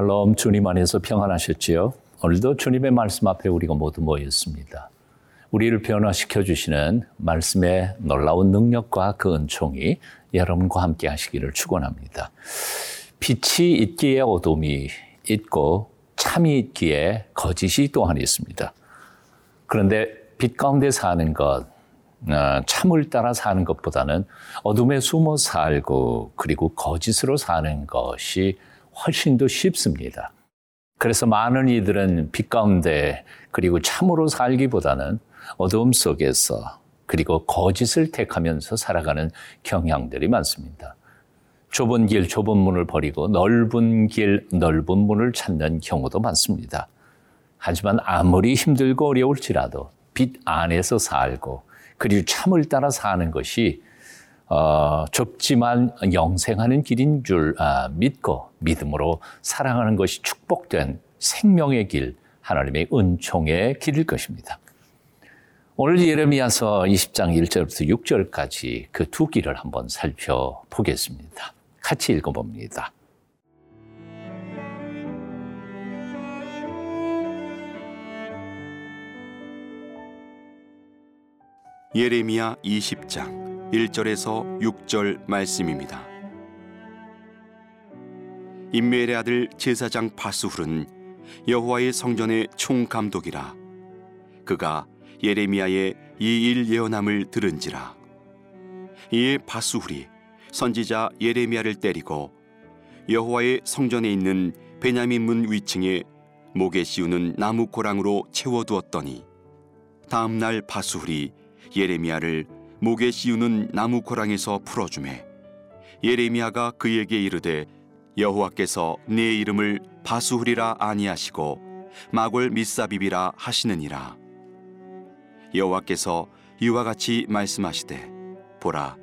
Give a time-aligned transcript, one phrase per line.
[0.00, 1.92] 샬롬 주님 안에서 평안하셨지요?
[2.22, 4.88] 오늘도 주님의 말씀 앞에 우리가 모두 모였습니다.
[5.50, 9.98] 우리를 변화시켜 주시는 말씀의 놀라운 능력과 그 은총이
[10.32, 12.30] 여러분과 함께 하시기를 축원합니다.
[13.18, 14.88] 빛이 있기에 어둠이
[15.28, 18.72] 있고 참이 있기에 거짓이 또한 있습니다.
[19.66, 20.06] 그런데
[20.38, 21.66] 빛 가운데 사는 것,
[22.26, 24.24] 어, 참을 따라 사는 것보다는
[24.62, 28.56] 어둠에 숨어 살고 그리고 거짓으로 사는 것이
[28.94, 30.32] 훨씬 더 쉽습니다.
[30.98, 35.18] 그래서 많은 이들은 빛 가운데 그리고 참으로 살기보다는
[35.56, 39.30] 어둠 속에서 그리고 거짓을 택하면서 살아가는
[39.62, 40.94] 경향들이 많습니다.
[41.70, 46.88] 좁은 길, 좁은 문을 버리고 넓은 길, 넓은 문을 찾는 경우도 많습니다.
[47.58, 51.62] 하지만 아무리 힘들고 어려울지라도 빛 안에서 살고
[51.96, 53.82] 그리고 참을 따라 사는 것이
[54.50, 63.78] 어, 좁지만 영생하는 길인 줄 아, 믿고 믿음으로 살아가는 것이 축복된 생명의 길, 하나님의 은총의
[63.78, 64.58] 길일 것입니다.
[65.76, 71.54] 오늘 예레미야서 20장 1절부터 6절까지 그 두 길을 한번 살펴보겠습니다.
[71.80, 72.92] 같이 읽어봅니다.
[81.94, 83.39] 예레미야 20장
[83.72, 86.04] 1절에서 6절 말씀입니다.
[88.72, 90.86] 임멜의 아들 제사장 바스훌은
[91.46, 93.54] 여호와의 성전의 총감독이라
[94.44, 94.86] 그가
[95.22, 97.96] 예레미야의 이 일 예언함을 들은지라
[99.12, 100.06] 이에 바스훌이
[100.50, 102.32] 선지자 예레미야를 때리고
[103.08, 106.02] 여호와의 성전에 있는 베냐민 문 위층에
[106.54, 109.24] 목에 씌우는 나무 고랑으로 채워두었더니
[110.08, 111.32] 다음 날 바스훌이
[111.76, 112.46] 예레미야를
[112.82, 115.24] 목에 씌우는 나무 고랑에서 풀어주매
[116.02, 117.66] 예레미야가 그에게 이르되
[118.16, 121.60] 여호와께서 네 이름을 바수훌이라 아니하시고
[122.12, 124.16] 마골 미사비비라 하시느니라.
[125.54, 126.28] 여호와께서
[126.60, 128.10] 이와 같이 말씀하시되
[128.60, 128.96] 보라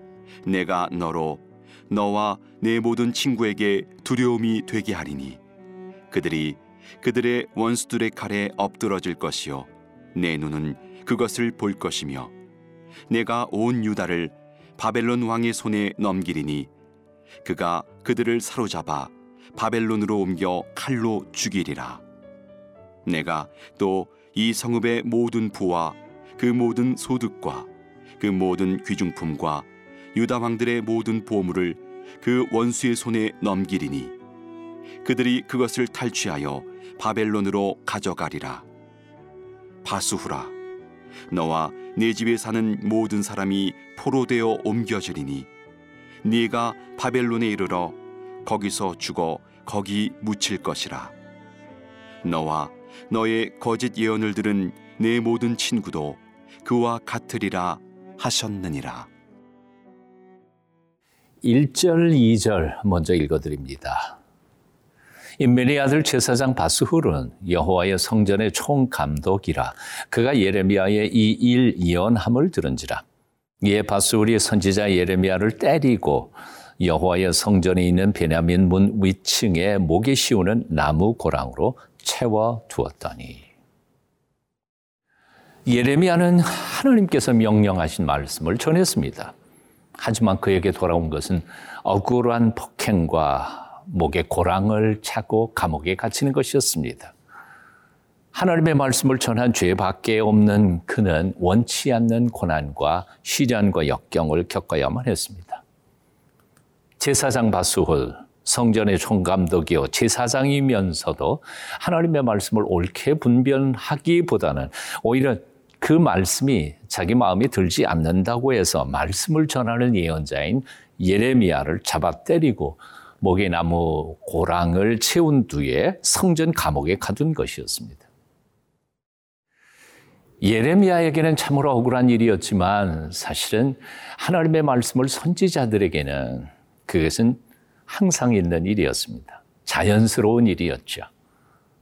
[0.45, 1.39] 내가 너로
[1.89, 5.37] 너와 내 모든 친구에게 두려움이 되게 하리니
[6.09, 6.55] 그들이
[7.01, 9.66] 그들의 원수들의 칼에 엎드러질 것이요
[10.16, 12.36] 내 눈은 그것을 볼 것이며
[13.09, 14.30] 내가 온 유다를
[14.78, 16.68] 바벨론 왕의 손에 넘기리니
[17.46, 19.09] 그가 그들을 사로잡아
[19.56, 22.02] 바벨론으로 옮겨 칼로 죽이리라.
[23.06, 24.08] 내가 또
[24.40, 25.96] 이 성읍의 모든 부와
[26.38, 27.66] 그 모든 소득과
[28.19, 29.64] 그 모든 귀중품과
[30.16, 31.75] 유다 왕들의 모든 보물을
[32.22, 34.12] 그 원수의 손에 넘기리니
[35.03, 36.64] 그들이 그것을 탈취하여
[37.00, 38.64] 바벨론으로 가져가리라.
[39.84, 40.56] 바수후라
[41.31, 45.45] 너와 네 집에 사는 모든 사람이 포로되어 옮겨지리니
[46.23, 47.94] 네가 바벨론에 이르러
[48.45, 51.11] 거기서 죽어 거기 묻힐 것이라
[52.25, 52.72] 너와
[53.11, 56.17] 너의 거짓 예언을 들은 내 모든 친구도
[56.63, 57.79] 그와 같으리라
[58.17, 59.07] 하셨느니라
[61.44, 64.16] 1절, 2절 먼저 읽어 드립니다.
[65.39, 69.73] 인멜의 아들 제사장 바스훌은 여호와의 성전의 총감독이라.
[70.09, 73.03] 그가 예레미야의 이일 예언함을 들은지라.
[73.63, 76.33] 이에 바스훌이 선지자 예레미야를 때리고
[76.81, 83.37] 여호와의 성전에 있는 베냐민 문 위층에 목에 씌우는 나무 고랑으로 채워 두었더니.
[85.67, 89.33] 예레미야는 하나님께서 명령하신 말씀을 전했습니다.
[89.93, 91.41] 하지만 그에게 돌아온 것은
[91.83, 97.13] 억울한 폭행과 목에 고랑을 차고 감옥에 갇히는 것이었습니다.
[98.31, 105.63] 하나님의 말씀을 전한 죄밖에 없는 그는 원치 않는 고난과 시련과 역경을 겪어야만 했습니다.
[106.99, 111.41] 제사장 바수홀, 성전의 총감독이요 제사장이면서도
[111.79, 114.69] 하나님의 말씀을 옳게 분별하기보다는
[115.03, 115.35] 오히려
[115.79, 120.61] 그 말씀이 자기 마음에 들지 않는다고 해서 말씀을 전하는 예언자인
[120.99, 122.78] 예레미야를 잡아 때리고
[123.19, 128.08] 목에 나무 고랑을 채운 뒤에 성전 감옥에 가둔 것이었습니다.
[130.41, 133.75] 예레미야에게는 참으로 억울한 일이었지만 사실은
[134.19, 136.46] 하나님의 말씀을 선지자들에게는
[136.85, 137.40] 그것은
[137.85, 139.43] 항상 있는 일이었습니다.
[139.66, 141.02] 자연스러운 일이었죠.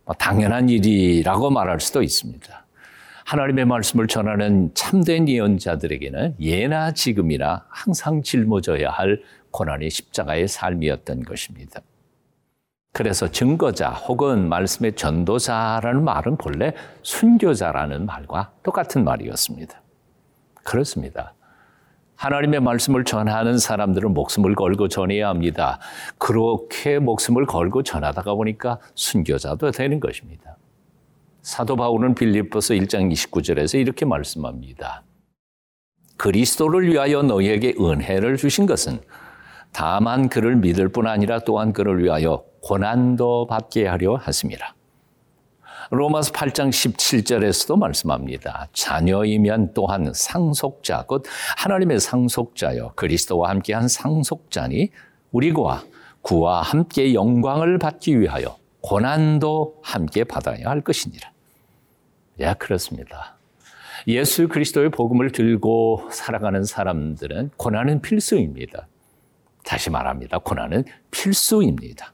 [0.05, 2.65] 뭐 당연한 일이라고 말할 수도 있습니다.
[3.25, 9.21] 하나님의 말씀을 전하는 참된 예언자들에게는 예나 지금이나 항상 짊어져야 할
[9.55, 11.79] 고난의 십자가의 삶이었던 것입니다.
[12.91, 16.73] 그래서 증거자 혹은 말씀의 전도자라는 말은 본래
[17.03, 19.81] 순교자라는 말과 똑같은 말이었습니다.
[20.63, 21.33] 그렇습니다.
[22.15, 25.79] 하나님의 말씀을 전하는 사람들은 목숨을 걸고 전해야 합니다.
[26.17, 30.57] 그렇게 목숨을 걸고 전하다가 보니까 순교자도 되는 것입니다.
[31.41, 35.03] 사도 바울은 빌립보서 1장 29절에서 이렇게 말씀합니다.
[36.17, 38.99] 그리스도를 위하여 너희에게 은혜를 주신 것은
[39.75, 44.73] 다만 그를 믿을 뿐 아니라 또한 그를 위하여 고난도 받게 하려 하심이라.
[45.91, 48.69] 로마서 8장 17절에서도 말씀합니다.
[48.71, 51.25] 자녀이면 또한 상속자, 곧
[51.57, 54.91] 하나님의 상속자여 그리스도와 함께한 상속자니
[55.33, 55.83] 우리와
[56.21, 61.29] 구와 함께 영광을 받기 위하여 고난도 함께 받아야 할 것이니라.
[62.39, 63.35] 예, 그렇습니다.
[64.07, 68.87] 예수 그리스도의 복음을 들고 살아가는 사람들은 고난은 필수입니다.
[69.65, 70.37] 다시 말합니다.
[70.37, 72.13] 고난은 필수입니다.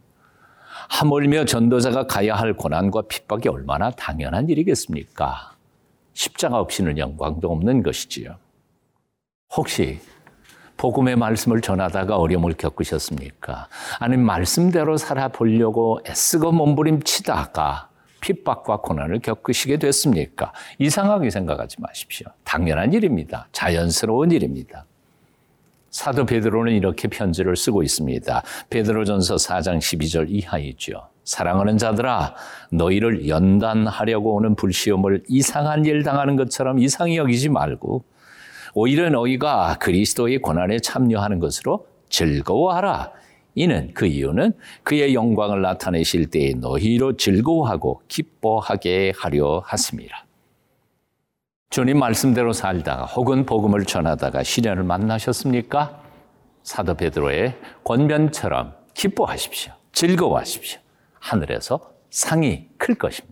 [0.90, 5.54] 하물며 전도자가 가야 할 고난과 핍박이 얼마나 당연한 일이겠습니까?
[6.14, 8.36] 십자가 없이는 영광도 없는 것이지요.
[9.56, 10.00] 혹시
[10.78, 13.68] 복음의 말씀을 전하다가 어려움을 겪으셨습니까?
[14.00, 17.90] 아니면 말씀대로 살아보려고 애쓰고 몸부림치다가
[18.22, 20.54] 핍박과 고난을 겪으시게 됐습니까?
[20.80, 22.28] 이상하게 생각하지 마십시오.
[22.44, 23.48] 당연한 일입니다.
[23.52, 24.86] 자연스러운 일입니다.
[25.92, 28.44] 사도 베드로는 이렇게 편지를 쓰고 있습니다.
[28.70, 31.10] 베드로전서 4장 12절 이하이죠.
[31.26, 32.34] 사랑하는 자들아
[32.72, 38.06] 너희를 연단하려고 오는 불시험을 이상한 일 당하는 것처럼 이상히 여기지 말고
[38.74, 43.12] 오히려 너희가 그리스도의 고난에 참여하는 것으로 즐거워하라.
[43.54, 44.54] 이는 그 이유는
[44.84, 50.31] 그의 영광을 나타내실 때에 너희로 즐거워하고 기뻐하게 하려 하심이라.
[51.72, 56.02] 주님 말씀대로 살다가 혹은 복음을 전하다가 시련을 만나셨습니까?
[56.64, 59.72] 사도 베드로의 권변처럼 기뻐하십시오.
[59.94, 60.82] 즐거워하십시오.
[61.20, 63.31] 하늘에서 상이 클 것입니다.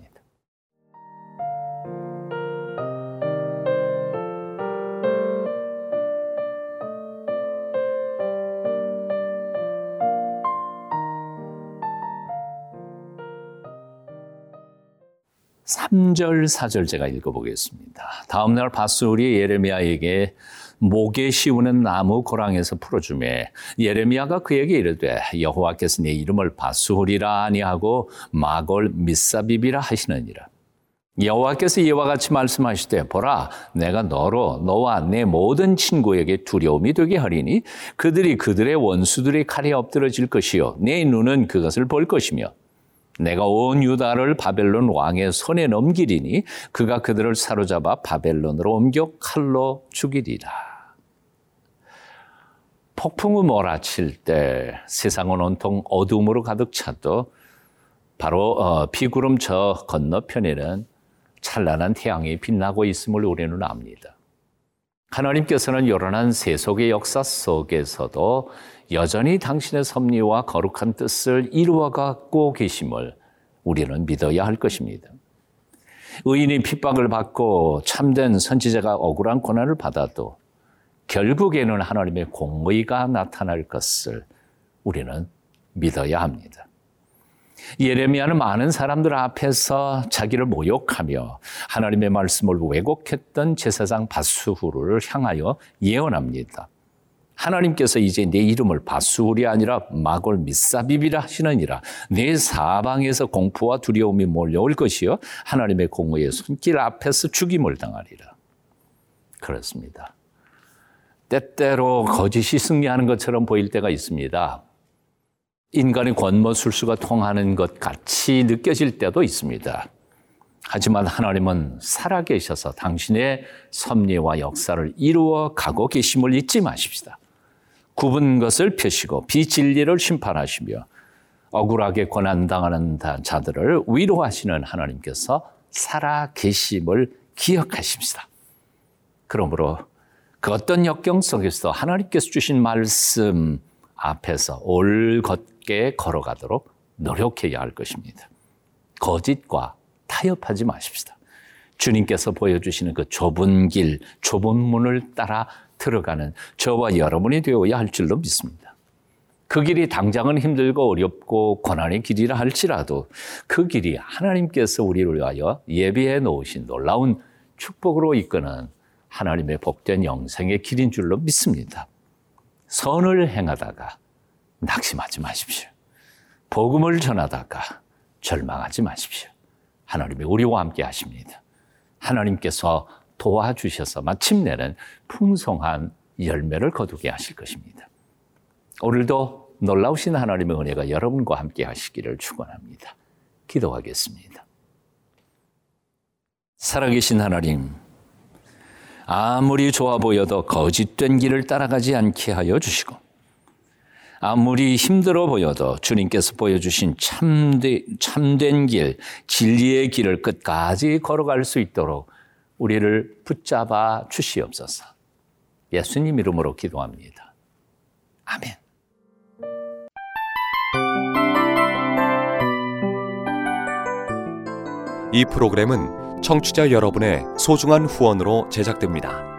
[15.70, 18.04] 3절, 4절 제가 읽어보겠습니다.
[18.28, 20.34] 다음날 바술이 예레미야에게
[20.80, 29.80] 목에 씌우는 나무 고랑에서 풀어주매 예레미야가 그에게 이르되 여호와께서 내 이름을 바술이라 아니하고 마골 미사비비라
[29.80, 30.48] 하시느니라.
[31.22, 37.64] 여호와께서 이와 같이 말씀하시되 보라 내가 너로 너와 내 모든 친구에게 두려움이 되게 하리니
[37.98, 42.54] 그들이 그들의 원수들의 칼에 엎드러질 것이요 내 눈은 그것을 볼 것이며
[43.20, 50.50] 내가 온 유다를 바벨론 왕의 손에 넘기리니 그가 그들을 사로잡아 바벨론으로 옮겨 칼로 죽이리라.
[52.96, 57.32] 폭풍우 몰아칠 때 세상은 온통 어둠으로 가득 차도
[58.18, 60.86] 바로 어, 비구름 저 건너편에는
[61.42, 64.16] 찬란한 태양이 빛나고 있음을 우리는 압니다.
[65.12, 68.50] 하나님께서는 요란한 세속의 역사 속에서도
[68.92, 73.16] 여전히 당신의 섭리와 거룩한 뜻을 이루어가고 계심을
[73.64, 75.10] 우리는 믿어야 할 것입니다.
[76.26, 80.38] 의인이 핍박을 받고 참된 선지자가 억울한 고난을 받아도
[81.08, 84.26] 결국에는 하나님의 공의가 나타날 것을
[84.84, 85.28] 우리는
[85.74, 86.66] 믿어야 합니다.
[87.80, 96.68] 예레미야는 많은 사람들 앞에서 자기를 모욕하며 하나님의 말씀을 왜곡했던 제사장 바수후를 향하여 예언합니다.
[97.40, 101.82] 하나님께서 이제 내 이름을 바수울이 아니라 마골 미사비비라 하시느니라.
[102.10, 105.20] 내 사방에서 공포와 두려움이 몰려올 것이요.
[105.46, 108.34] 하나님의 공의의 손길 앞에서 죽임을 당하리라.
[109.40, 110.14] 그렇습니다.
[111.30, 114.64] 때때로 거짓이 승리하는 것처럼 보일 때가 있습니다.
[115.72, 119.88] 인간의 권모술수가 통하는 것 같이 느껴질 때도 있습니다.
[120.64, 127.18] 하지만 하나님은 살아계셔서 당신의 섭리와 역사를 이루어 가고 계심을 잊지 마십시다.
[128.00, 130.86] 굽은 것을 펴시고 비진리를 심판하시며
[131.52, 138.30] 억울하게 고난당하는 자들을 위로하시는 하나님께서 살아 계심을 기억하십시다.
[139.28, 139.80] 그러므로
[140.40, 143.60] 그 어떤 역경 속에서 하나님께서 주신 말씀
[143.96, 148.30] 앞에서 올곧게 걸어가도록 노력해야 할 것입니다.
[149.02, 149.76] 거짓과
[150.08, 151.18] 타협하지 마십시다.
[151.78, 158.76] 주님께서 보여주시는 그 좁은 길, 좁은 문을 따라 들어가는 저와 여러분이 되어야 할 줄로 믿습니다.
[159.48, 163.10] 그 길이 당장은 힘들고 어렵고 고난의 길이라 할지라도
[163.48, 167.20] 그 길이 하나님께서 우리를 위하여 예비해 놓으신 놀라운
[167.58, 168.68] 축복으로 이끄는
[169.08, 171.88] 하나님의 복된 영생의 길인 줄로 믿습니다.
[172.68, 173.98] 선을 행하다가
[174.60, 175.68] 낙심하지 마십시오.
[176.52, 177.82] 복음을 전하다가
[178.22, 179.32] 절망하지 마십시오.
[179.86, 181.42] 하나님이 우리와 함께 하십니다.
[181.98, 182.88] 하나님께서
[183.20, 184.76] 도와주셔서 마침내는
[185.08, 187.88] 풍성한 열매를 거두게 하실 것입니다.
[188.82, 192.96] 오늘도 놀라우신 하나님의 은혜가 여러분과 함께 하시기를 축원합니다.
[193.48, 194.46] 기도하겠습니다.
[196.58, 197.74] 살아계신 하나님,
[199.06, 202.96] 아무리 좋아 보여도 거짓된 길을 따라가지 않게 하여 주시고,
[204.22, 208.98] 아무리 힘들어 보여도 주님께서 보여주신 참되, 참된 길,
[209.28, 212.10] 진리의 길을 끝까지 걸어갈 수 있도록
[212.60, 214.86] 우리를 붙잡아 주시옵소서.
[215.74, 217.34] 예수님 이름으로 기도합니다.
[218.26, 218.54] 아멘.
[225.12, 229.39] 이 프로그램은 청취자 여러분의 소중한 후원으로 제작됩니다.